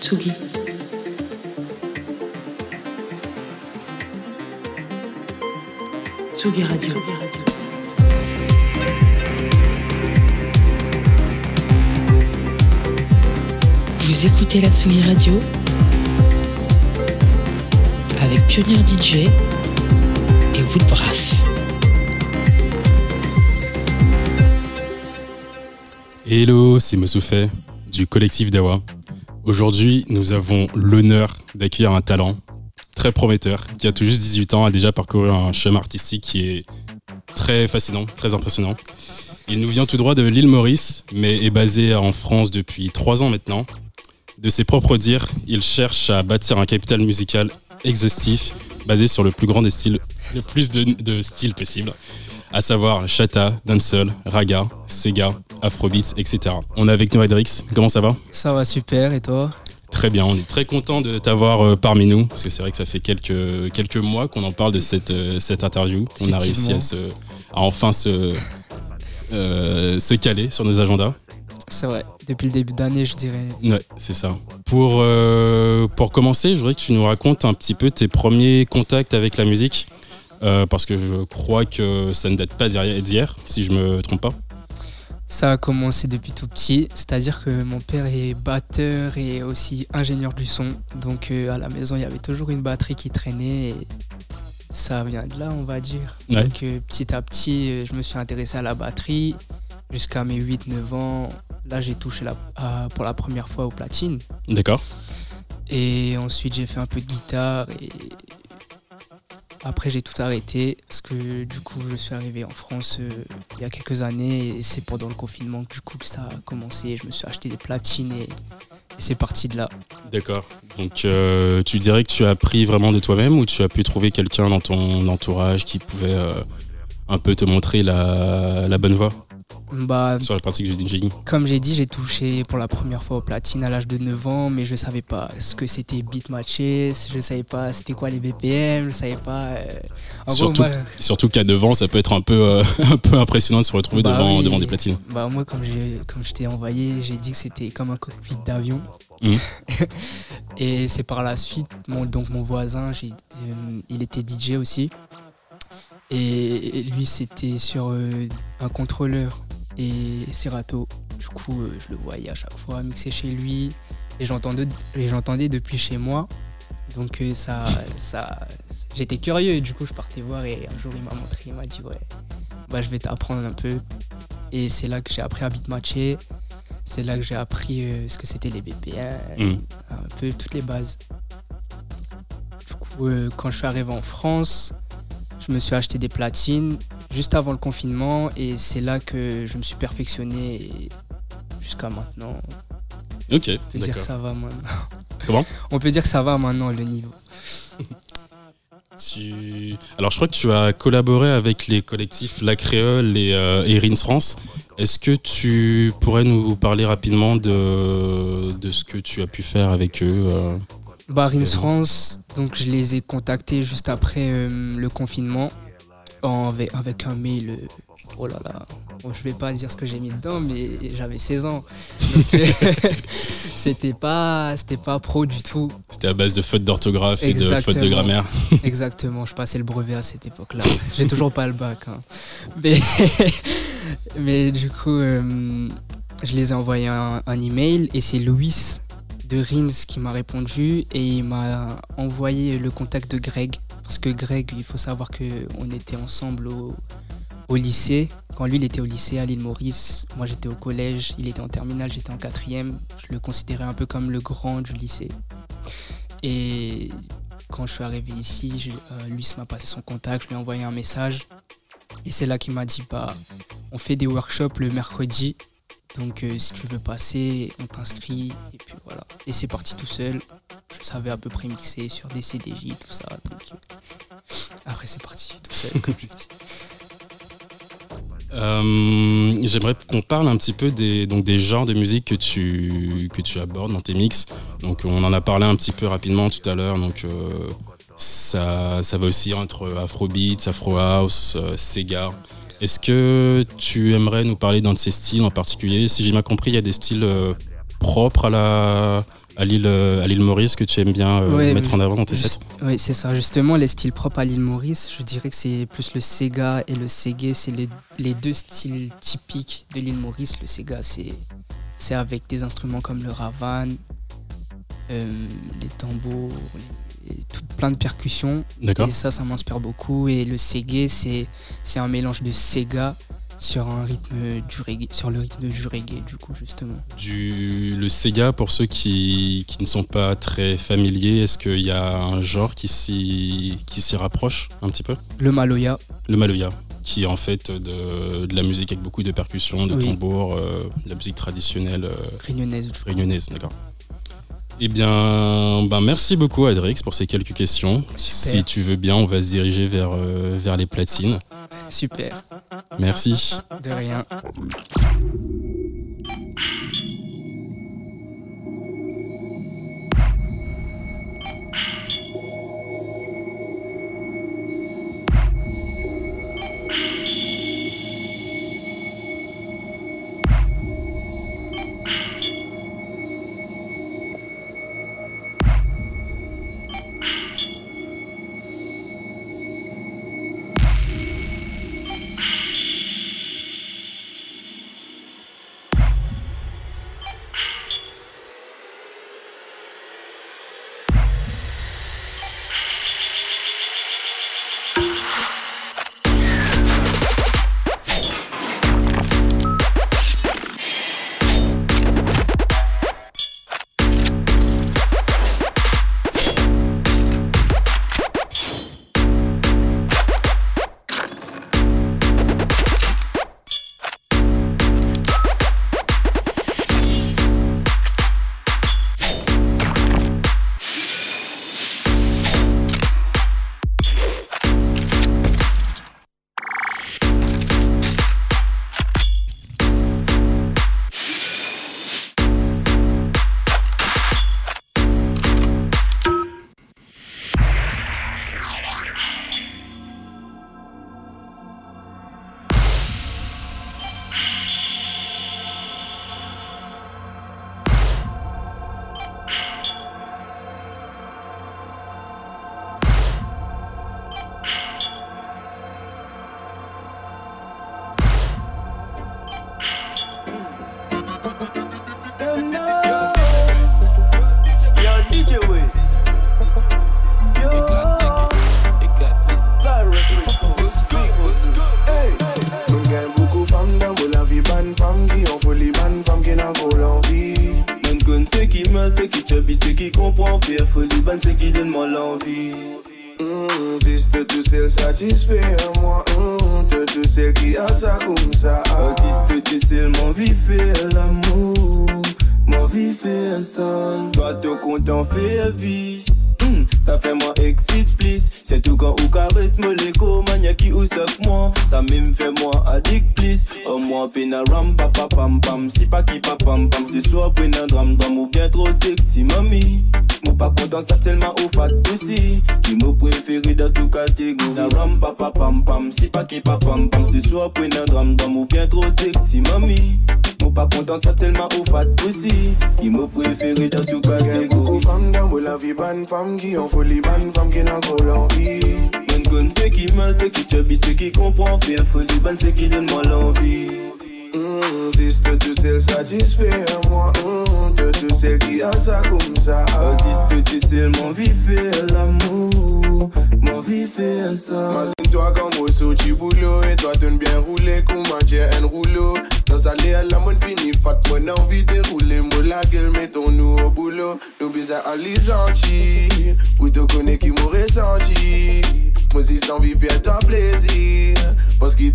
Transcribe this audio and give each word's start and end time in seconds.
Tsugi. 0.00 0.32
Tsugi 6.34 6.62
Radio. 6.62 6.94
Vous 14.00 14.26
écoutez 14.26 14.60
la 14.60 14.68
Tsugi 14.68 15.02
Radio 15.02 15.32
avec 18.20 18.46
Pionnier 18.48 18.76
DJ 18.86 19.14
et 19.16 20.62
Woodbrass. 20.72 21.44
Hello, 26.26 26.78
c'est 26.78 26.96
Moussoufet 26.96 27.48
du 27.90 28.06
collectif 28.06 28.50
Dawa. 28.50 28.82
Aujourd'hui, 29.46 30.04
nous 30.08 30.32
avons 30.32 30.66
l'honneur 30.74 31.32
d'accueillir 31.54 31.92
un 31.92 32.00
talent 32.00 32.36
très 32.96 33.12
prometteur 33.12 33.64
qui 33.78 33.86
a 33.86 33.92
tout 33.92 34.02
juste 34.02 34.20
18 34.20 34.54
ans, 34.54 34.64
a 34.64 34.72
déjà 34.72 34.90
parcouru 34.90 35.30
un 35.30 35.52
chemin 35.52 35.78
artistique 35.78 36.24
qui 36.24 36.48
est 36.48 36.66
très 37.32 37.68
fascinant, 37.68 38.06
très 38.06 38.34
impressionnant. 38.34 38.74
Il 39.46 39.60
nous 39.60 39.68
vient 39.68 39.86
tout 39.86 39.96
droit 39.96 40.16
de 40.16 40.22
l'île 40.22 40.48
Maurice, 40.48 41.04
mais 41.12 41.44
est 41.44 41.50
basé 41.50 41.94
en 41.94 42.10
France 42.10 42.50
depuis 42.50 42.90
3 42.90 43.22
ans 43.22 43.30
maintenant. 43.30 43.64
De 44.38 44.50
ses 44.50 44.64
propres 44.64 44.96
dires, 44.96 45.28
il 45.46 45.62
cherche 45.62 46.10
à 46.10 46.24
bâtir 46.24 46.58
un 46.58 46.66
capital 46.66 47.00
musical 47.00 47.48
exhaustif 47.84 48.52
basé 48.84 49.06
sur 49.06 49.22
le 49.22 49.30
plus 49.30 49.46
grand 49.46 49.62
des 49.62 49.70
styles, 49.70 50.00
le 50.34 50.42
plus 50.42 50.70
de, 50.70 50.82
de 50.82 51.22
styles 51.22 51.54
possibles 51.54 51.92
à 52.52 52.60
savoir 52.60 53.08
chata, 53.08 53.52
dancehall, 53.64 54.08
raga, 54.24 54.66
sega, 54.86 55.30
afrobeats, 55.62 56.14
etc. 56.16 56.56
On 56.76 56.88
est 56.88 56.92
avec 56.92 57.14
nous 57.14 57.22
Edrix, 57.22 57.64
comment 57.74 57.88
ça 57.88 58.00
va? 58.00 58.16
Ça 58.30 58.52
va 58.52 58.64
super, 58.64 59.12
et 59.12 59.20
toi? 59.20 59.50
Très 59.90 60.10
bien, 60.10 60.24
on 60.24 60.34
est 60.34 60.46
très 60.46 60.64
content 60.64 61.00
de 61.00 61.18
t'avoir 61.18 61.64
euh, 61.64 61.76
parmi 61.76 62.06
nous, 62.06 62.26
parce 62.26 62.42
que 62.42 62.48
c'est 62.48 62.62
vrai 62.62 62.70
que 62.70 62.76
ça 62.76 62.84
fait 62.84 63.00
quelques, 63.00 63.72
quelques 63.72 63.96
mois 63.96 64.28
qu'on 64.28 64.42
en 64.44 64.52
parle 64.52 64.72
de 64.72 64.80
cette, 64.80 65.10
euh, 65.10 65.38
cette 65.40 65.64
interview. 65.64 66.04
On 66.20 66.32
a 66.32 66.38
réussi 66.38 66.72
à, 66.72 66.80
se, 66.80 66.96
à 66.96 67.60
enfin 67.60 67.92
se, 67.92 68.34
euh, 69.32 70.00
se 70.00 70.14
caler 70.14 70.50
sur 70.50 70.64
nos 70.64 70.80
agendas. 70.80 71.14
C'est 71.68 71.86
vrai, 71.86 72.04
depuis 72.28 72.46
le 72.46 72.52
début 72.52 72.72
d'année, 72.74 73.04
je 73.04 73.16
dirais. 73.16 73.48
Ouais, 73.62 73.82
c'est 73.96 74.12
ça. 74.12 74.30
Pour, 74.66 74.98
euh, 75.00 75.88
pour 75.88 76.12
commencer, 76.12 76.50
je 76.54 76.60
voudrais 76.60 76.74
que 76.74 76.80
tu 76.80 76.92
nous 76.92 77.02
racontes 77.02 77.44
un 77.44 77.54
petit 77.54 77.74
peu 77.74 77.90
tes 77.90 78.06
premiers 78.06 78.66
contacts 78.66 79.14
avec 79.14 79.36
la 79.36 79.44
musique. 79.44 79.88
Euh, 80.42 80.66
parce 80.66 80.84
que 80.86 80.96
je 80.96 81.24
crois 81.24 81.64
que 81.64 82.12
ça 82.12 82.28
ne 82.28 82.36
date 82.36 82.54
pas 82.54 82.68
d'hier, 82.68 83.36
si 83.46 83.62
je 83.62 83.72
me 83.72 84.02
trompe 84.02 84.20
pas. 84.20 84.32
Ça 85.28 85.52
a 85.52 85.56
commencé 85.56 86.06
depuis 86.06 86.30
tout 86.32 86.46
petit, 86.46 86.88
c'est-à-dire 86.94 87.42
que 87.42 87.50
mon 87.64 87.80
père 87.80 88.06
est 88.06 88.34
batteur 88.34 89.18
et 89.18 89.42
aussi 89.42 89.86
ingénieur 89.92 90.32
du 90.32 90.46
son. 90.46 90.68
Donc 91.00 91.30
euh, 91.30 91.52
à 91.52 91.58
la 91.58 91.68
maison, 91.68 91.96
il 91.96 92.02
y 92.02 92.04
avait 92.04 92.18
toujours 92.18 92.50
une 92.50 92.62
batterie 92.62 92.94
qui 92.94 93.10
traînait 93.10 93.70
et 93.70 93.74
ça 94.70 95.02
vient 95.02 95.26
de 95.26 95.36
là, 95.38 95.48
on 95.50 95.64
va 95.64 95.80
dire. 95.80 96.18
Ouais. 96.32 96.44
Donc 96.44 96.62
euh, 96.62 96.78
petit 96.86 97.12
à 97.12 97.22
petit, 97.22 97.84
je 97.86 97.92
me 97.94 98.02
suis 98.02 98.18
intéressé 98.18 98.56
à 98.58 98.62
la 98.62 98.74
batterie 98.74 99.34
jusqu'à 99.90 100.22
mes 100.22 100.38
8-9 100.40 100.94
ans. 100.94 101.28
Là, 101.68 101.80
j'ai 101.80 101.96
touché 101.96 102.24
la- 102.24 102.36
à- 102.54 102.86
pour 102.94 103.02
la 103.04 103.12
première 103.14 103.48
fois 103.48 103.66
aux 103.66 103.70
platines. 103.70 104.20
D'accord. 104.46 104.80
Et 105.68 106.16
ensuite, 106.18 106.54
j'ai 106.54 106.66
fait 106.66 106.78
un 106.78 106.86
peu 106.86 107.00
de 107.00 107.06
guitare 107.06 107.66
et 107.80 107.88
après, 109.66 109.90
j'ai 109.90 110.00
tout 110.00 110.20
arrêté 110.22 110.76
parce 110.88 111.00
que 111.00 111.44
du 111.44 111.60
coup, 111.60 111.80
je 111.90 111.96
suis 111.96 112.14
arrivé 112.14 112.44
en 112.44 112.50
France 112.50 112.98
euh, 113.00 113.10
il 113.56 113.62
y 113.62 113.64
a 113.64 113.70
quelques 113.70 114.02
années 114.02 114.48
et 114.58 114.62
c'est 114.62 114.84
pendant 114.84 115.08
le 115.08 115.14
confinement 115.14 115.64
que, 115.64 115.74
du 115.74 115.80
coup 115.80 115.98
que 115.98 116.06
ça 116.06 116.22
a 116.22 116.36
commencé. 116.44 116.96
Je 116.96 117.04
me 117.04 117.10
suis 117.10 117.26
acheté 117.26 117.48
des 117.48 117.56
platines 117.56 118.12
et, 118.12 118.28
c'est 118.98 119.16
parti 119.16 119.48
de 119.48 119.56
là. 119.56 119.68
D'accord. 120.12 120.44
Donc 120.78 121.04
euh, 121.04 121.62
tu 121.64 121.78
dirais 121.78 122.04
que 122.04 122.10
tu 122.10 122.24
as 122.24 122.30
appris 122.30 122.64
vraiment 122.64 122.92
de 122.92 122.98
toi-même 122.98 123.38
ou 123.38 123.44
tu 123.44 123.62
as 123.62 123.68
pu 123.68 123.82
trouver 123.82 124.10
quelqu'un 124.10 124.48
dans 124.48 124.60
ton 124.60 125.06
entourage 125.08 125.64
qui 125.64 125.78
pouvait 125.78 126.14
euh, 126.14 126.40
un 127.08 127.18
peu 127.18 127.34
te 127.34 127.44
montrer 127.44 127.82
la 127.82 128.78
bonne 128.78 128.94
voie? 128.94 129.25
Bah, 129.72 130.18
sur 130.20 130.34
la 130.34 130.40
pratique 130.40 130.66
du 130.66 130.86
DJing 130.86 131.10
comme 131.24 131.46
j'ai 131.46 131.58
dit, 131.60 131.74
j'ai 131.74 131.86
touché 131.86 132.42
pour 132.44 132.56
la 132.58 132.68
première 132.68 133.02
fois 133.02 133.16
aux 133.16 133.20
platines 133.20 133.64
à 133.64 133.70
l'âge 133.70 133.86
de 133.88 133.98
9 133.98 134.26
ans, 134.26 134.48
mais 134.50 134.64
je 134.64 134.76
savais 134.76 135.02
pas 135.02 135.28
ce 135.38 135.54
que 135.54 135.66
c'était 135.66 136.02
beat 136.02 136.28
matché, 136.28 136.92
je 137.12 137.18
savais 137.20 137.42
pas 137.42 137.72
c'était 137.72 137.92
quoi 137.94 138.08
les 138.10 138.20
BPM, 138.20 138.86
je 138.86 138.90
savais 138.94 139.16
pas. 139.16 139.46
euh, 139.48 139.64
en 140.26 140.32
gros, 140.32 140.34
Surtout, 140.36 140.62
moi- 140.62 140.70
surtout 140.98 141.28
qu'à 141.28 141.42
9 141.44 141.62
ans, 141.64 141.74
ça 141.74 141.88
peut 141.88 141.98
être 141.98 142.12
un 142.12 142.20
peu, 142.20 142.34
euh, 142.34 142.62
un 142.92 142.96
peu 142.96 143.18
impressionnant 143.18 143.60
de 143.60 143.66
se 143.66 143.72
retrouver 143.72 144.02
Bah 144.02 144.12
devant, 144.16 144.38
oui. 144.38 144.44
devant 144.44 144.58
des 144.58 144.66
platines. 144.66 144.96
Bah 145.10 145.28
moi 145.28 145.44
comme 145.44 145.62
je 145.64 146.32
t'ai 146.32 146.46
envoyé, 146.46 147.02
j'ai 147.02 147.16
dit 147.16 147.32
que 147.32 147.36
c'était 147.36 147.70
comme 147.70 147.90
un 147.90 147.96
cockpit 147.96 148.36
d'avion. 148.44 148.80
Mhm. 149.22 149.38
et 150.58 150.88
c'est 150.88 151.02
par 151.02 151.22
la 151.22 151.36
suite 151.36 151.66
mon 151.88 152.04
donc 152.04 152.28
mon 152.30 152.42
voisin, 152.42 152.90
euh, 152.92 153.80
il 153.88 154.02
était 154.02 154.20
DJ 154.22 154.52
aussi. 154.56 154.90
Et 156.10 156.84
lui 156.94 157.04
c'était 157.06 157.58
sur 157.58 157.88
euh, 157.90 158.28
un 158.60 158.68
contrôleur 158.68 159.40
et 159.78 160.26
Serato. 160.32 160.88
Du 161.18 161.28
coup, 161.28 161.62
euh, 161.62 161.72
je 161.80 161.92
le 161.94 161.98
voyais 161.98 162.30
à 162.30 162.34
chaque 162.34 162.56
fois 162.56 162.82
mixer 162.82 163.10
chez 163.10 163.30
lui 163.30 163.72
et 164.20 164.24
j'entendais 164.26 164.66
et 164.94 165.08
j'entendais 165.08 165.48
depuis 165.48 165.78
chez 165.78 165.96
moi. 165.98 166.28
Donc 166.94 167.20
euh, 167.20 167.34
ça 167.34 167.64
ça 167.96 168.46
j'étais 168.94 169.18
curieux 169.18 169.60
du 169.60 169.74
coup 169.74 169.86
je 169.86 169.92
partais 169.92 170.20
voir 170.22 170.44
et 170.44 170.68
un 170.72 170.78
jour 170.78 170.92
il 170.94 171.02
m'a 171.02 171.12
montré, 171.14 171.44
il 171.46 171.54
m'a 171.54 171.64
dit 171.66 171.80
ouais 171.82 171.98
bah, 172.68 172.80
je 172.82 172.88
vais 172.90 172.98
t'apprendre 172.98 173.44
un 173.46 173.52
peu. 173.52 173.78
Et 174.52 174.68
c'est 174.68 174.88
là 174.88 175.00
que 175.00 175.12
j'ai 175.12 175.22
appris 175.22 175.44
à 175.44 175.48
beat 175.48 175.68
matcher. 175.68 176.16
C'est 176.84 177.02
là 177.02 177.16
que 177.16 177.22
j'ai 177.22 177.34
appris 177.34 177.82
euh, 177.84 178.08
ce 178.08 178.16
que 178.16 178.26
c'était 178.26 178.48
les 178.50 178.62
BPM, 178.62 179.18
Mhm. 179.38 179.60
un 179.90 180.08
peu 180.20 180.30
toutes 180.32 180.54
les 180.54 180.62
bases. 180.62 180.98
Du 182.66 182.74
coup, 182.74 183.08
quand 183.36 183.50
je 183.50 183.58
suis 183.58 183.66
arrivé 183.66 183.92
en 183.92 184.02
France, 184.02 184.72
je 185.40 185.52
me 185.52 185.58
suis 185.58 185.74
acheté 185.74 185.98
des 185.98 186.08
platines 186.08 186.78
juste 187.12 187.34
avant 187.34 187.52
le 187.52 187.58
confinement 187.58 188.30
et 188.36 188.56
c'est 188.56 188.80
là 188.80 188.98
que 189.00 189.44
je 189.46 189.56
me 189.58 189.62
suis 189.62 189.76
perfectionné 189.76 190.70
jusqu'à 191.60 191.88
maintenant. 191.90 192.40
Ok, 193.32 193.50
On 193.50 193.72
peut 193.72 193.78
dire 193.78 193.94
que 193.94 194.00
ça 194.00 194.16
va 194.18 194.32
maintenant. 194.32 194.58
Comment? 195.26 195.44
On 195.70 195.78
peut 195.78 195.90
dire 195.90 196.02
que 196.02 196.08
ça 196.08 196.22
va 196.22 196.38
maintenant 196.38 196.68
le 196.70 196.84
niveau. 196.84 197.10
Tu- 199.12 199.76
Alors, 199.98 200.10
je 200.10 200.16
crois 200.16 200.26
que 200.28 200.32
tu 200.32 200.50
as 200.50 200.72
collaboré 200.72 201.30
avec 201.30 201.66
les 201.66 201.82
collectifs 201.82 202.40
La 202.40 202.56
Créole 202.56 203.14
et, 203.16 203.34
euh, 203.34 203.62
et 203.66 203.78
Rins 203.78 203.94
France. 203.96 204.36
Est-ce 204.78 204.98
que 204.98 205.10
tu 205.14 205.92
pourrais 206.00 206.24
nous 206.24 206.56
parler 206.56 206.86
rapidement 206.86 207.36
de, 207.36 208.52
de 208.52 208.70
ce 208.70 208.84
que 208.84 208.96
tu 208.96 209.20
as 209.20 209.26
pu 209.26 209.42
faire 209.42 209.68
avec 209.70 210.02
eux 210.02 210.06
euh? 210.08 210.58
Barins. 211.08 211.44
France, 211.44 212.20
donc 212.34 212.54
je 212.54 212.64
les 212.70 212.96
ai 212.96 213.00
contactés 213.00 213.62
juste 213.62 213.88
après 213.88 214.26
euh, 214.28 214.76
le 214.76 214.88
confinement 214.88 215.50
en- 216.22 216.52
avec, 216.74 217.06
un 217.06 217.14
mail. 217.14 217.50
euh, 217.50 217.66
oh 218.18 218.26
là 218.26 218.36
là, 218.44 218.66
bon, 219.02 219.12
je 219.12 219.22
vais 219.22 219.32
pas 219.32 219.52
dire 219.52 219.70
ce 219.70 219.76
que 219.76 219.86
j'ai 219.86 220.00
mis 220.00 220.10
dedans, 220.10 220.40
mais 220.40 220.68
j'avais 220.96 221.18
16 221.18 221.44
ans. 221.46 221.64
C'était 223.54 223.94
pas, 223.94 224.54
c'était 224.56 224.76
pas 224.76 224.98
pro 224.98 225.24
du 225.26 225.42
tout. 225.42 225.70
C'était 225.90 226.08
à 226.08 226.14
base 226.14 226.34
de 226.34 226.42
fautes 226.42 226.62
d'orthographe 226.64 227.22
et 227.22 227.32
de 227.32 227.42
fautes 227.60 227.78
de 227.78 227.88
grammaire. 227.88 228.24
Exactement, 228.64 229.24
je 229.24 229.34
passais 229.34 229.58
le 229.58 229.64
brevet 229.64 229.94
à 229.94 230.02
cette 230.02 230.26
époque-là. 230.26 230.62
J'ai 230.94 231.06
toujours 231.06 231.32
pas 231.32 231.46
le 231.46 231.52
bac. 231.54 231.78
hein. 231.88 231.96
Mais, 232.62 232.78
mais 234.18 234.52
du 234.52 234.68
coup, 234.68 234.90
euh, 234.90 235.68
je 236.22 236.36
les 236.36 236.50
ai 236.50 236.54
envoyé 236.54 236.86
un, 236.88 237.22
un 237.26 237.40
email 237.40 237.88
et 237.94 238.00
c'est 238.00 238.18
Louis 238.18 238.78
de 239.26 239.38
Rins 239.38 239.84
qui 239.86 240.00
m'a 240.00 240.12
répondu 240.12 240.84
et 240.92 241.06
il 241.06 241.24
m'a 241.24 241.76
envoyé 241.96 242.58
le 242.58 242.70
contact 242.70 243.10
de 243.10 243.18
Greg. 243.18 243.56
Parce 243.82 243.98
que 243.98 244.08
Greg, 244.08 244.52
il 244.56 244.64
faut 244.64 244.76
savoir 244.76 245.10
qu'on 245.10 245.70
était 245.70 245.96
ensemble 245.96 246.48
au, 246.48 246.74
lycée. 247.56 248.08
Quand 248.36 248.46
lui, 248.46 248.56
il 248.56 248.64
était 248.64 248.80
au 248.80 248.84
lycée 248.84 249.18
à 249.18 249.26
l'île 249.26 249.40
Maurice, 249.40 250.06
moi 250.16 250.26
j'étais 250.26 250.48
au 250.48 250.54
collège, 250.54 251.14
il 251.18 251.28
était 251.28 251.40
en 251.40 251.48
terminale, 251.48 251.92
j'étais 251.92 252.10
en 252.10 252.16
quatrième. 252.16 252.78
Je 252.98 253.12
le 253.12 253.20
considérais 253.20 253.64
un 253.64 253.74
peu 253.74 253.86
comme 253.86 254.10
le 254.10 254.20
grand 254.20 254.60
du 254.60 254.72
lycée. 254.72 255.10
Et 256.22 256.90
quand 257.50 257.66
je 257.66 257.72
suis 257.72 257.84
arrivé 257.84 258.12
ici, 258.12 258.72
euh, 258.92 259.06
lui 259.08 259.26
m'a 259.38 259.46
passé 259.46 259.66
son 259.66 259.82
contact, 259.82 260.24
je 260.24 260.28
lui 260.28 260.34
ai 260.34 260.38
envoyé 260.38 260.64
un 260.64 260.72
message. 260.72 261.28
Et 262.04 262.10
c'est 262.10 262.26
là 262.26 262.38
qu'il 262.38 262.52
m'a 262.52 262.64
dit 262.64 262.82
bah, 262.90 263.14
on 263.72 263.78
fait 263.78 263.96
des 263.96 264.06
workshops 264.06 264.58
le 264.58 264.70
mercredi. 264.70 265.36
Donc 265.98 266.22
euh, 266.22 266.38
si 266.38 266.52
tu 266.52 266.66
veux 266.66 266.78
passer, 266.78 267.52
on 267.60 267.66
t'inscrit. 267.66 268.32
Et 268.52 268.58
puis 268.58 268.74
voilà. 268.84 269.06
Et 269.26 269.32
c'est 269.32 269.46
parti 269.46 269.74
tout 269.76 269.86
seul. 269.86 270.20
Je 270.78 270.84
savais 270.84 271.10
à 271.10 271.16
peu 271.16 271.30
près 271.30 271.48
mixer 271.48 271.88
sur 271.88 272.08
des 272.08 272.22
CDJ, 272.22 272.74
tout 272.78 272.90
ça. 272.90 273.06
Euh, 273.10 273.54
après 274.66 274.86
c'est 274.86 275.02
parti 275.02 275.34
tout 275.42 275.52
seul. 275.52 275.72
Euh, 278.32 279.36
J'aimerais 279.44 279.76
qu'on 279.88 280.02
parle 280.02 280.26
un 280.28 280.36
petit 280.36 280.52
peu 280.52 280.70
des, 280.72 281.06
donc 281.06 281.26
genres 281.26 281.64
de 281.64 281.72
musique 281.72 282.06
que 282.06 282.16
tu, 282.16 283.08
que 283.10 283.38
abordes 283.38 283.72
dans 283.72 283.80
tes 283.80 283.94
mix. 283.94 284.26
Donc 284.60 284.82
on 284.84 285.04
en 285.04 285.12
a 285.12 285.20
parlé 285.20 285.46
un 285.46 285.54
petit 285.54 285.70
peu 285.70 285.86
rapidement 285.86 286.28
tout 286.28 286.46
à 286.46 286.56
l'heure. 286.56 286.76
Donc 286.76 287.06
ça, 287.96 288.82
ça 288.82 288.98
va 288.98 289.06
aussi 289.06 289.32
entre 289.32 289.74
Afrobeat, 289.76 290.48
Afro 290.48 290.76
House, 290.76 291.38
Sega. 291.54 292.10
Est-ce 292.60 292.78
que 292.78 293.44
tu 293.58 293.92
aimerais 293.92 294.24
nous 294.24 294.36
parler 294.36 294.60
d'un 294.60 294.72
de 294.72 294.78
ces 294.78 294.90
styles 294.90 295.22
en 295.22 295.30
particulier? 295.30 295.88
Si 295.88 296.02
j'ai 296.02 296.10
bien 296.10 296.22
compris, 296.22 296.50
il 296.50 296.54
y 296.54 296.58
a 296.58 296.62
des 296.62 296.72
styles 296.72 297.04
euh, 297.04 297.34
propres 297.78 298.26
à 298.26 298.30
la, 298.30 299.04
à 299.36 299.44
l'île 299.44 299.66
à 299.66 300.06
l'île 300.06 300.20
Maurice 300.20 300.56
que 300.56 300.64
tu 300.64 300.80
aimes 300.80 300.92
bien 300.92 301.20
mettre 301.52 301.74
en 301.74 301.80
avant 301.80 301.96
dans 301.96 302.04
tes 302.04 302.16
sets? 302.16 302.40
Oui, 302.62 302.78
c'est 302.78 302.94
ça. 302.94 303.14
Justement, 303.14 303.56
les 303.56 303.66
styles 303.66 303.92
propres 303.92 304.20
à 304.20 304.24
l'île 304.24 304.40
Maurice, 304.40 304.90
je 304.96 305.02
dirais 305.02 305.28
que 305.28 305.36
c'est 305.36 305.66
plus 305.70 305.94
le 305.94 306.00
Sega 306.00 306.64
et 306.66 306.74
le 306.74 306.88
Segé. 306.88 307.34
C'est 307.34 307.50
les, 307.50 307.68
les, 307.98 308.14
deux 308.14 308.32
styles 308.32 308.90
typiques 309.00 309.66
de 309.74 309.80
l'île 309.80 309.96
Maurice. 309.98 310.40
Le 310.40 310.46
Sega, 310.46 310.80
c'est 310.82 311.94
avec 311.94 312.22
des 312.28 312.42
instruments 312.42 312.80
comme 312.80 313.02
le 313.02 313.10
ravan, 313.10 313.68
les 314.88 315.68
tambours, 315.76 316.32
tout, 317.32 317.42
plein 317.56 317.70
de 317.70 317.76
percussions. 317.76 318.44
Et 318.60 318.90
ça, 318.90 319.10
ça 319.10 319.24
m'inspire 319.24 319.60
beaucoup. 319.60 320.08
Et 320.08 320.24
le 320.24 320.36
Segé, 320.36 320.88
c'est 320.88 321.26
un 321.76 321.88
mélange 321.88 322.22
de 322.22 322.32
Sega 322.32 322.96
sur 323.38 323.68
un 323.68 323.84
rythme 323.84 324.16
du 324.48 324.62
reggae, 324.62 324.88
sur 324.90 325.10
le 325.10 325.20
rythme 325.20 325.48
du 325.48 325.66
reggae 325.66 326.02
du 326.06 326.16
coup 326.16 326.32
justement. 326.34 326.76
Du 326.96 327.76
le 327.76 327.88
Sega 327.88 328.32
pour 328.32 328.50
ceux 328.50 328.66
qui, 328.66 329.44
qui 329.46 329.58
ne 329.60 329.66
sont 329.66 329.84
pas 329.84 330.16
très 330.16 330.56
familiers, 330.56 331.18
est-ce 331.18 331.36
qu'il 331.36 331.60
y 331.60 331.70
a 331.70 331.96
un 331.96 332.22
genre 332.22 332.54
qui 332.54 332.68
s'y 332.68 333.58
qui 333.66 333.82
s'y 333.82 333.96
rapproche 333.96 334.48
un 334.62 334.70
petit 334.70 334.82
peu? 334.82 334.96
Le 335.18 335.32
Maloya. 335.32 335.78
Le 336.08 336.16
Maloya 336.16 336.50
qui 336.82 337.02
est 337.02 337.06
en 337.06 337.16
fait 337.16 337.50
de, 337.50 338.26
de 338.26 338.36
la 338.36 338.42
musique 338.42 338.70
avec 338.70 338.82
beaucoup 338.82 339.02
de 339.02 339.10
percussions, 339.10 339.66
de 339.66 339.74
tambours, 339.74 340.34
euh, 340.34 340.62
de 340.84 340.88
la 340.88 340.94
musique 340.94 341.16
traditionnelle 341.16 341.84
euh, 341.84 341.92
réunionnaise. 342.20 342.70
Réunionnaise, 342.86 343.26
d'accord. 343.28 343.50
Eh 344.58 344.68
bien, 344.68 345.64
ben 345.66 345.80
merci 345.82 346.16
beaucoup 346.16 346.46
Adrix 346.46 346.82
pour 346.82 346.94
ces 346.94 347.06
quelques 347.06 347.34
questions. 347.34 347.84
Si 347.96 348.42
tu 348.42 348.62
veux 348.62 348.76
bien, 348.76 348.96
on 348.96 349.04
va 349.04 349.20
se 349.20 349.30
diriger 349.30 349.66
vers, 349.66 349.90
euh, 349.92 350.36
vers 350.38 350.56
les 350.56 350.66
platines. 350.66 351.18
Super. 351.68 352.22
Merci. 352.78 353.36
De 353.62 353.70
rien. 353.70 354.04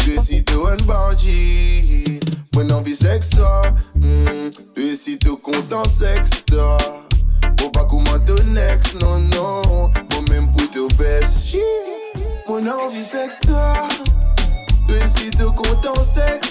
deux 0.05 0.19
sites 0.19 0.51
un 0.51 0.83
bandit. 0.85 2.19
Mon 2.55 2.69
envie 2.69 2.95
sexta, 2.95 3.73
mm, 3.95 4.51
deux 4.75 4.95
sites 4.95 5.27
au 5.27 5.37
compte 5.37 5.71
en 5.73 5.85
sexta. 5.85 6.77
Bon, 7.57 7.69
pas 7.69 7.85
comment 7.89 8.19
ton 8.25 8.35
ex, 8.55 8.95
non, 9.01 9.19
non. 9.19 9.91
Bon, 10.09 10.21
même 10.29 10.51
pour 10.51 10.69
te 10.69 10.93
best. 10.95 11.57
Mon 12.47 12.67
envie 12.67 13.03
sexta, 13.03 13.87
deux 14.87 15.07
sites 15.07 15.41
au 15.41 15.51
compte 15.51 15.87
en 15.87 16.03
sexta. 16.03 16.50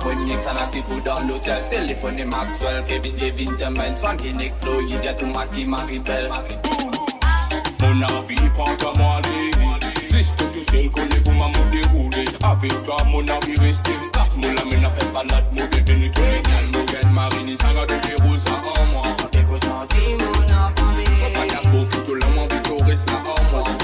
abonnés, 0.00 0.36
ça 0.44 0.52
n'a 0.52 0.66
fait 0.72 0.82
pour 0.82 1.00
dans 1.02 1.20
l'hôtel. 1.26 1.62
Téléphoné 1.70 2.24
Maxwell, 2.24 2.84
Kevin, 2.86 3.14
Kevin, 3.14 3.56
Timmons, 3.56 3.96
Frankie, 3.96 4.32
Nick, 4.32 4.52
Chloe, 4.60 4.88
Jet, 5.02 5.22
Maribel. 5.66 6.30
Mon 7.80 8.02
avis, 8.02 8.50
prends 8.54 8.76
ta 8.76 8.92
moi 8.98 9.20
Reste 10.10 10.36
tout 10.52 10.62
seul, 10.70 10.90
connais 10.90 11.22
comment 11.24 11.48
me 11.48 11.70
dérouler. 11.70 12.24
Avec 12.42 12.82
toi, 12.84 12.96
mon 13.06 13.20
ami, 13.20 13.56
restez. 13.58 13.92
Mon 14.36 14.48
ami 14.48 14.80
n'a 14.80 14.88
fait 14.88 15.12
balade, 15.12 15.44
mon 15.52 15.66
bébé 15.66 15.96
n'est 15.96 16.10
tout 16.10 16.20
légal. 16.20 16.64
Mon 16.72 16.84
gain 16.84 17.08
marine, 17.10 17.56
ça 17.56 17.68
va 17.68 17.86
de 17.86 18.22
rosa 18.22 18.50
en 18.52 18.86
moi. 18.92 19.02
Des 19.32 19.42
gros 19.42 19.56
sentiments, 19.56 20.32
mon 20.36 20.92
ami. 20.92 21.04
Pas 21.34 21.46
d'accord, 21.46 22.04
tout 22.04 22.14
le 22.14 22.26
monde, 22.34 22.62
tout 22.62 22.78
reste 22.84 23.10
là 23.10 23.18
en 23.18 23.50
moi. 23.50 23.79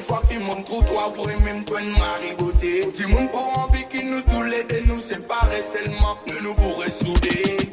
des 0.00 0.06
fois 0.06 0.22
qui 0.28 0.38
monte 0.38 0.66
pour 0.66 0.84
toi, 0.86 1.12
vrai 1.14 1.36
même 1.44 1.64
toi 1.64 1.80
une 1.80 1.90
mari 1.90 2.34
beauté. 2.38 2.90
Du 2.96 3.06
monde 3.06 3.30
pour 3.30 3.58
envie 3.58 3.86
qui 3.88 4.04
nous 4.04 4.22
tous 4.22 4.42
les 4.42 4.64
deux 4.64 4.82
nous 4.86 5.00
séparer 5.00 5.60
seulement, 5.62 6.16
nous 6.26 6.48
nous 6.48 6.54
pourrions 6.54 6.90
souder. 6.90 7.69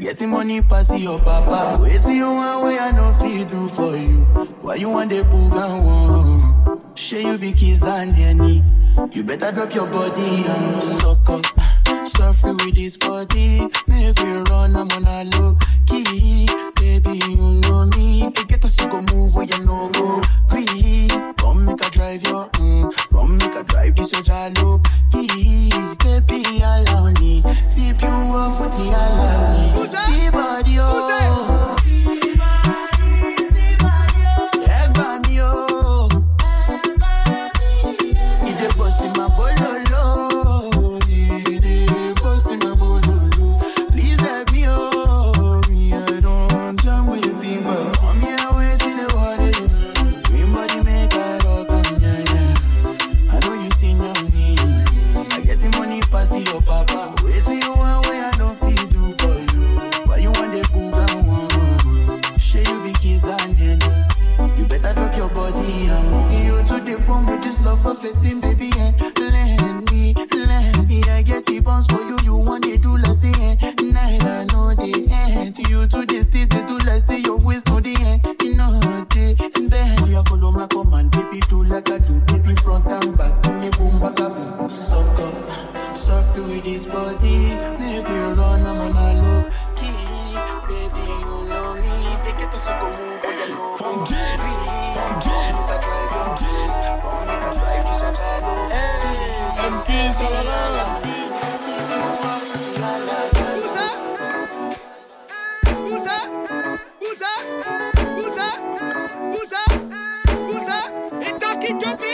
getting 0.00 0.30
money 0.30 0.62
pass 0.62 0.98
your 0.98 1.18
papa. 1.20 1.78
Wait 1.80 2.00
till 2.00 2.12
you 2.12 2.24
want 2.24 2.64
way 2.64 2.78
I 2.78 2.90
no 2.92 3.12
feel 3.20 3.44
do 3.46 3.68
for 3.68 3.96
you. 3.96 4.24
Why 4.62 4.76
you 4.76 4.88
want 4.88 5.10
the 5.10 5.22
boogan 5.22 5.84
one? 5.84 6.94
Share 6.94 7.20
you 7.20 7.38
be 7.38 7.52
kiss 7.52 7.80
than 7.80 8.14
any. 8.16 8.64
You 9.12 9.22
better 9.24 9.52
drop 9.52 9.74
your 9.74 9.86
body 9.86 10.22
and 10.22 10.72
no 10.72 10.80
suck 10.80 11.28
up. 11.28 11.44
Suffer 12.06 12.54
with 12.54 12.74
this 12.74 12.96
body, 12.96 13.60
make 13.86 14.18
we 14.18 14.32
run. 14.50 14.74
I'm 14.76 14.90
on 14.90 15.06
a 15.06 15.24
low 15.36 15.56
key, 15.86 16.46
baby. 16.76 17.18
You 17.28 17.60
know 17.60 17.86
me. 17.96 18.30
They 18.34 18.44
get 18.44 18.64
us 18.64 18.80
you 18.80 18.88
go 18.88 19.02
move 19.12 19.34
where 19.34 19.44
you 19.44 19.64
no 19.64 19.90
go. 19.90 20.20
Free, 20.48 21.08
come 21.36 21.66
make 21.66 21.84
a 21.84 21.90
drive 21.90 22.22
your, 22.24 22.48
mm. 22.48 23.10
come 23.12 23.38
make 23.38 23.54
a 23.54 23.62
drive 23.64 23.96
this 23.96 24.12
your 24.12 24.22
jalo. 24.22 24.82
Key, 25.12 25.70
baby, 26.02 26.62
allow 26.62 27.10
me. 27.20 27.42
Tip 27.70 28.02
you 28.02 28.08
off 28.08 28.60
with 28.60 28.72
the 28.72 28.88
allow 28.88 29.59
see 29.92 30.30
body, 30.30 30.76
oh. 30.78 31.29
Who's 100.20 100.36
up? 106.06 106.28
Who's 107.00 107.22
up? 107.22 107.40
Who's 108.18 108.36
up? 108.36 108.60
Who's 110.46 110.68
up? 110.68 110.92
It's 111.22 111.80
to 111.80 111.96
me. 111.96 112.09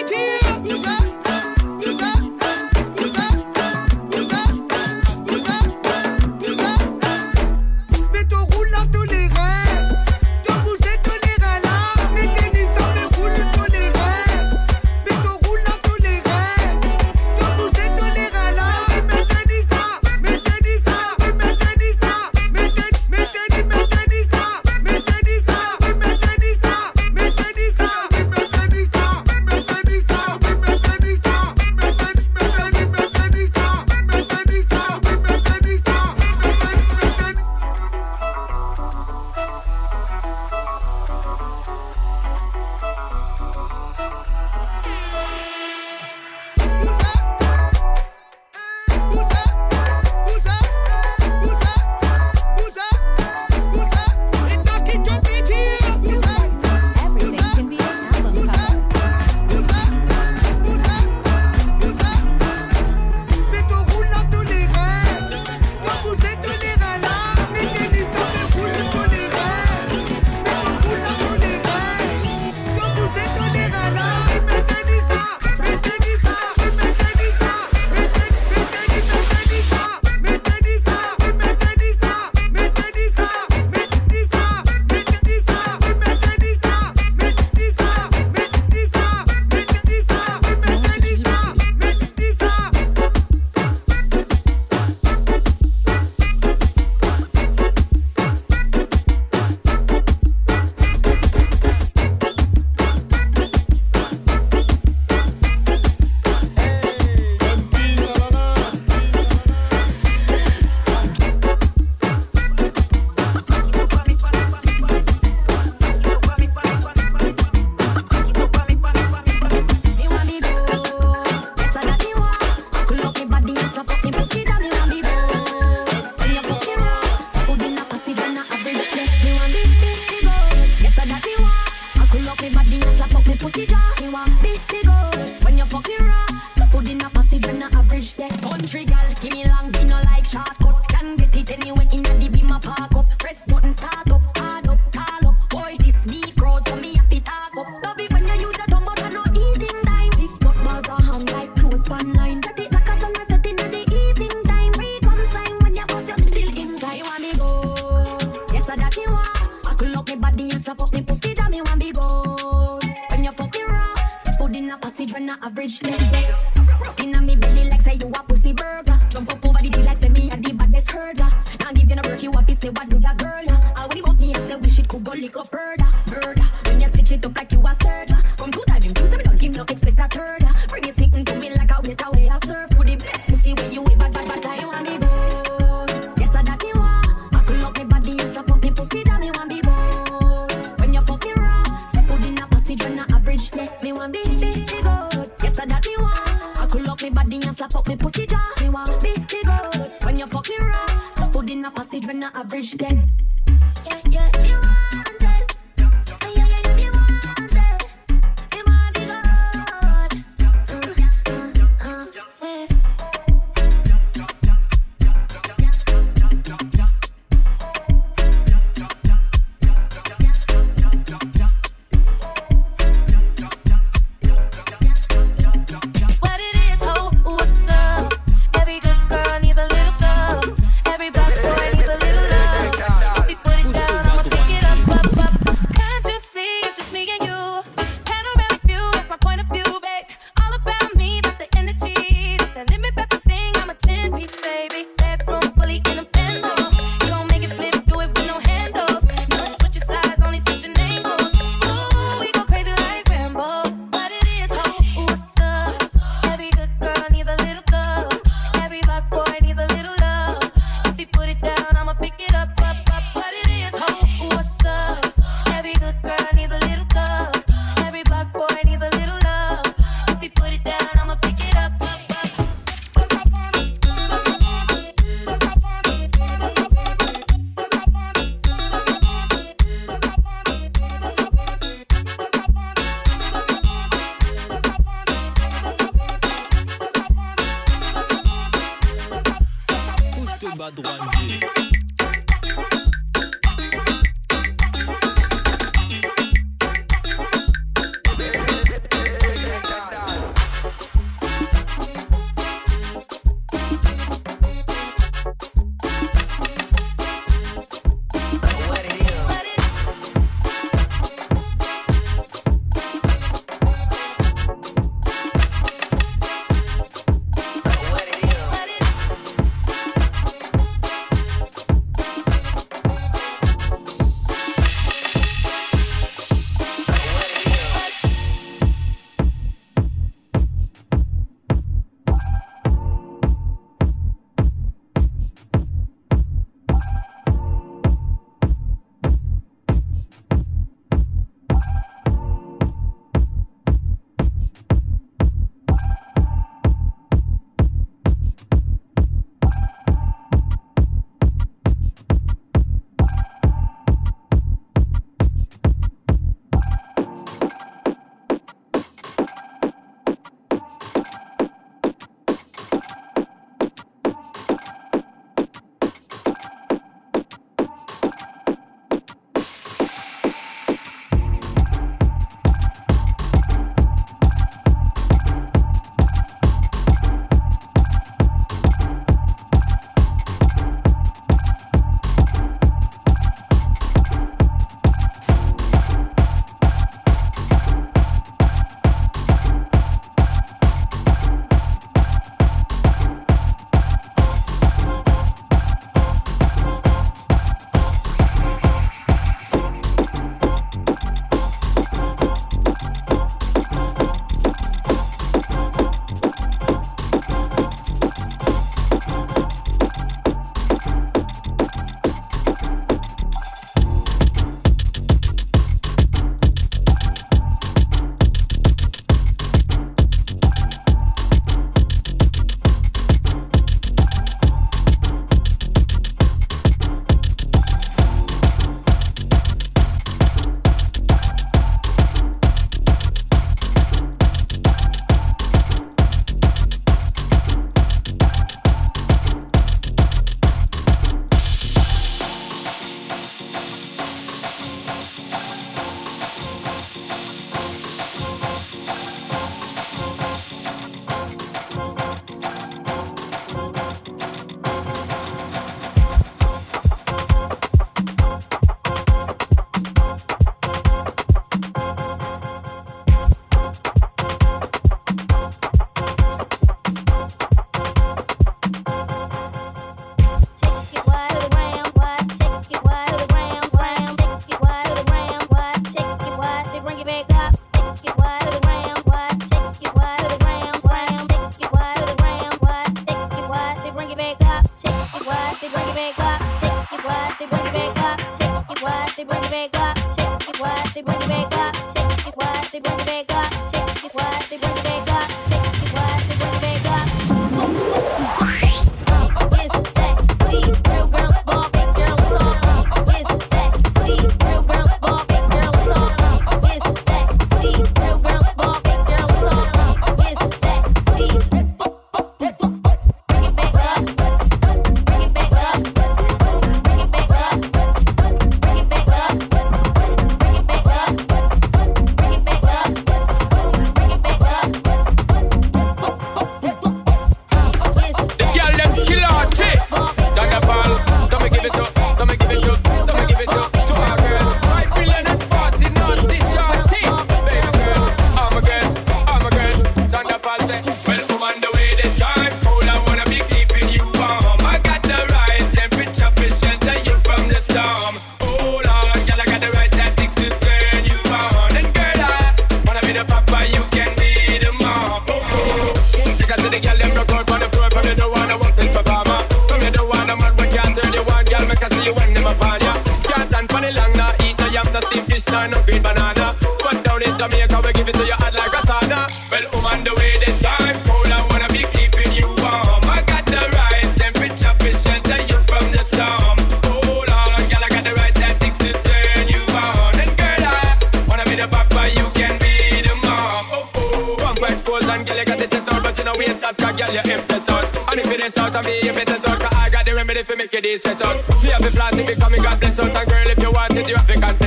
Jamaica, 567.49 567.81
we 567.85 567.93
give 567.93 568.09
it 568.09 568.15
to 568.15 568.25
you 568.27 568.35
hot 568.43 568.55
like 568.55 568.75
a 568.75 568.83
sauna. 568.83 569.31
Well, 569.51 569.87
on 569.87 570.03
the 570.03 570.11
way 570.19 570.35
this 570.43 570.59
time, 570.61 570.99
cold, 571.07 571.31
I 571.31 571.47
wanna 571.47 571.69
be 571.71 571.87
keeping 571.95 572.33
you 572.35 572.47
warm. 572.59 573.07
I 573.07 573.23
got 573.23 573.47
the 573.47 573.63
right 573.79 574.03
temperature 574.19 574.75
to 574.75 574.91
shelter 574.91 575.39
you 575.47 575.59
from 575.71 575.85
the 575.95 576.03
storm. 576.03 576.59
Oh 576.91 577.23
Lord, 577.23 577.63
girl, 577.71 577.85
I 577.87 577.89
got 577.89 578.03
the 578.03 578.15
right 578.19 578.35
tactics 578.35 578.79
to 578.83 578.91
turn 578.91 579.47
you 579.47 579.63
on. 579.79 580.19
And 580.19 580.35
girl, 580.35 580.59
I 580.59 580.99
wanna 581.31 581.45
be 581.47 581.55
the 581.55 581.69
papa, 581.71 582.11
you 582.19 582.27
can 582.35 582.59
be 582.59 583.07
the 583.07 583.15
mom. 583.23 583.63
Oh 583.71 583.91
oh, 583.95 584.43
one 584.43 584.57
fight 584.59 584.83
pose 584.83 585.07
and 585.07 585.23
girl, 585.23 585.39
you 585.39 585.45
got 585.47 585.59
the 585.63 585.69
chest 585.71 585.87
out, 585.87 586.03
but 586.03 586.19
you 586.19 586.25
know 586.27 586.35
we 586.35 586.51
ain't 586.51 586.59
soft, 586.59 586.83
girl, 586.83 586.99
you 586.99 587.23
empty 587.31 587.63
out. 587.71 587.87
And 588.11 588.19
if 588.19 588.27
it 588.27 588.43
ain't 588.43 588.59
out 588.59 588.75
of 588.75 588.85
me, 588.87 589.07
if 589.07 589.17
it 589.23 589.31
is 589.31 589.45
out, 589.47 589.63
I 589.71 589.87
got 589.87 590.03
the 590.05 590.19
remedy 590.19 590.43
for 590.43 590.59
your 590.59 590.83
day 590.83 590.99
stress 590.99 591.23
out. 591.23 591.39
Me 591.63 591.71
have 591.71 591.85
a 591.87 591.95
plan 591.95 592.11
to 592.19 592.27
become 592.27 592.55
a 592.55 592.59
God 592.59 592.81
bless 592.81 592.99
out. 592.99 593.15
And 593.15 593.29
girl, 593.31 593.47
if 593.47 593.59
you 593.63 593.71
want 593.71 593.95
it, 593.95 594.09
you 594.09 594.17
have 594.17 594.27
to 594.27 594.35
confess 594.35 594.66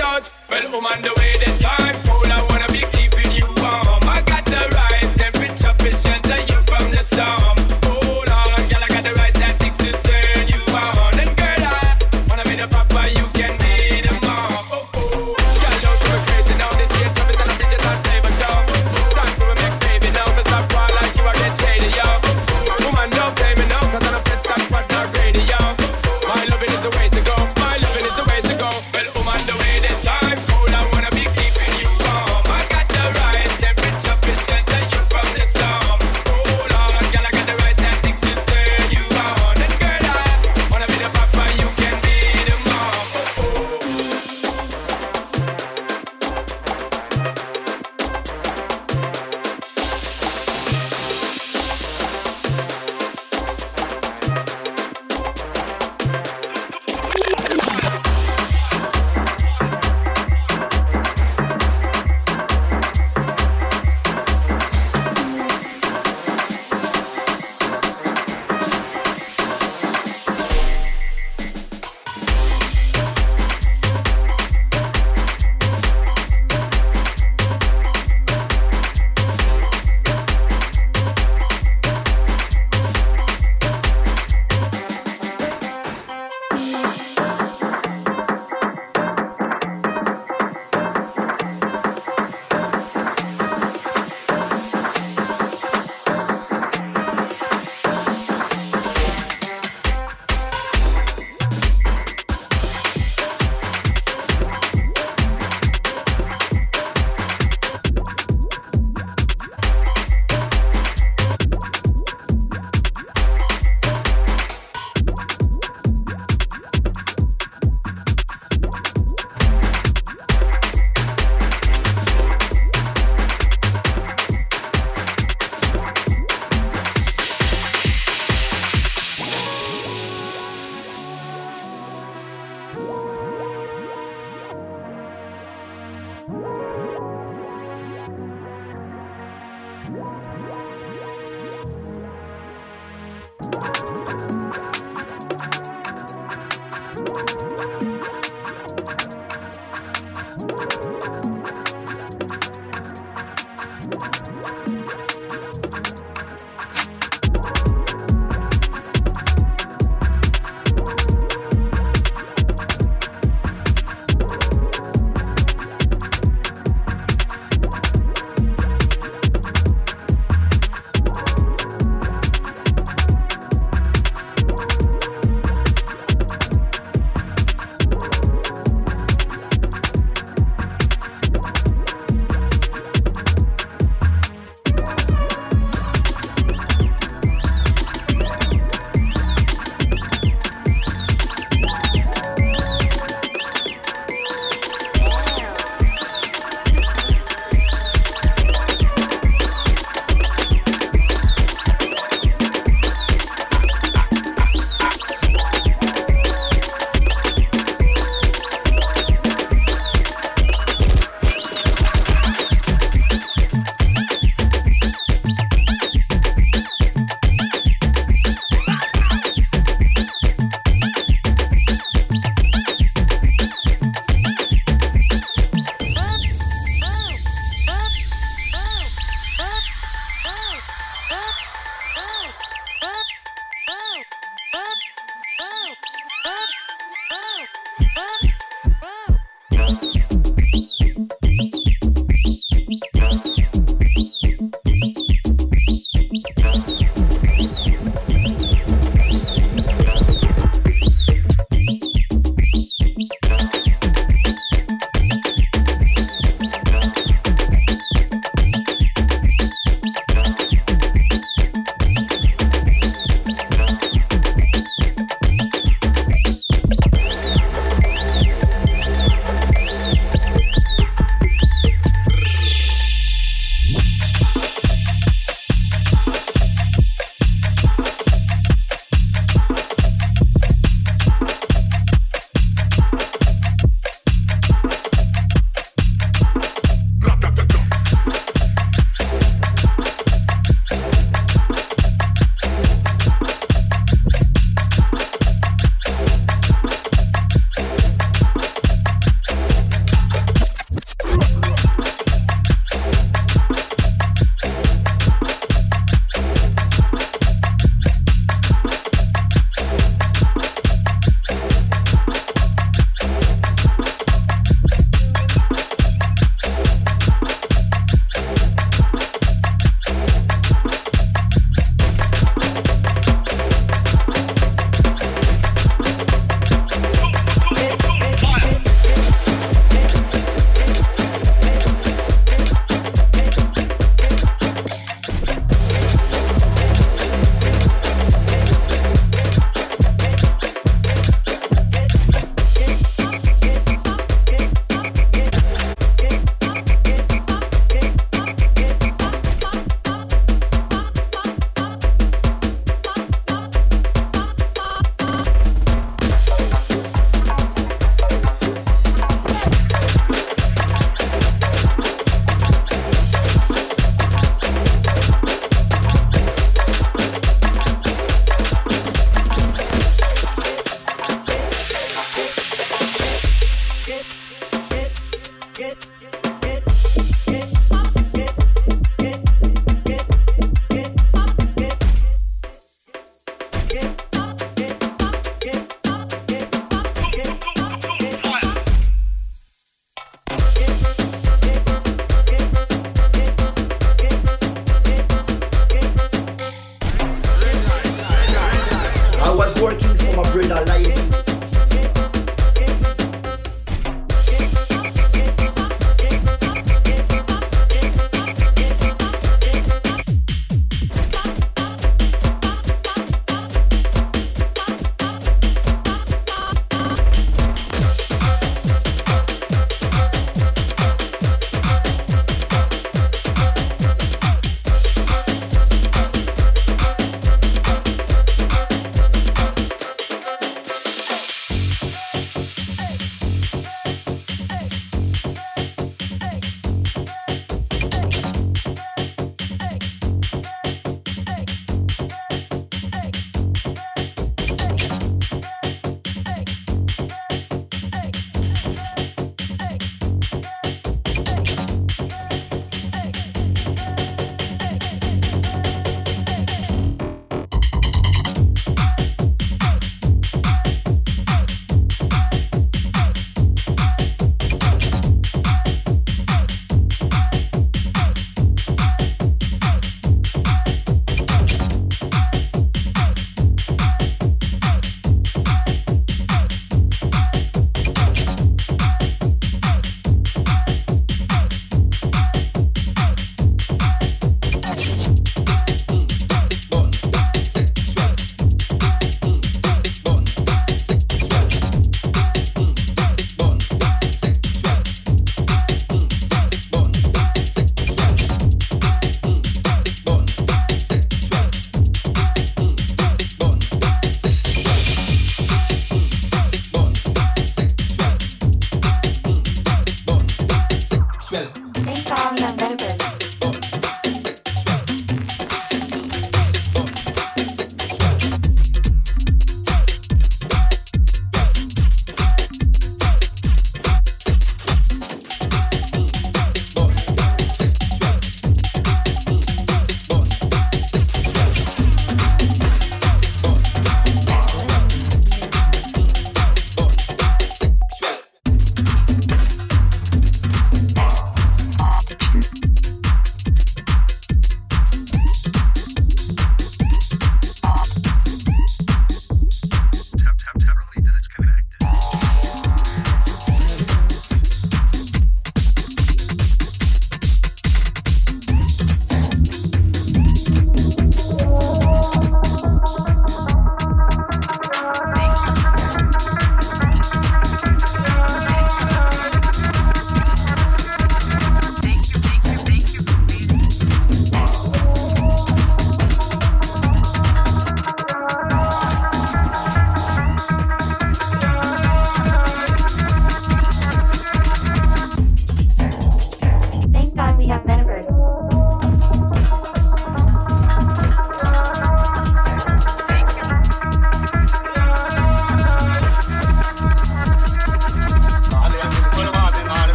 out. 0.00 0.30
Well, 0.48 0.70
woman, 0.70 1.02
the 1.02 1.14
way 1.18 1.36
that 1.44 1.61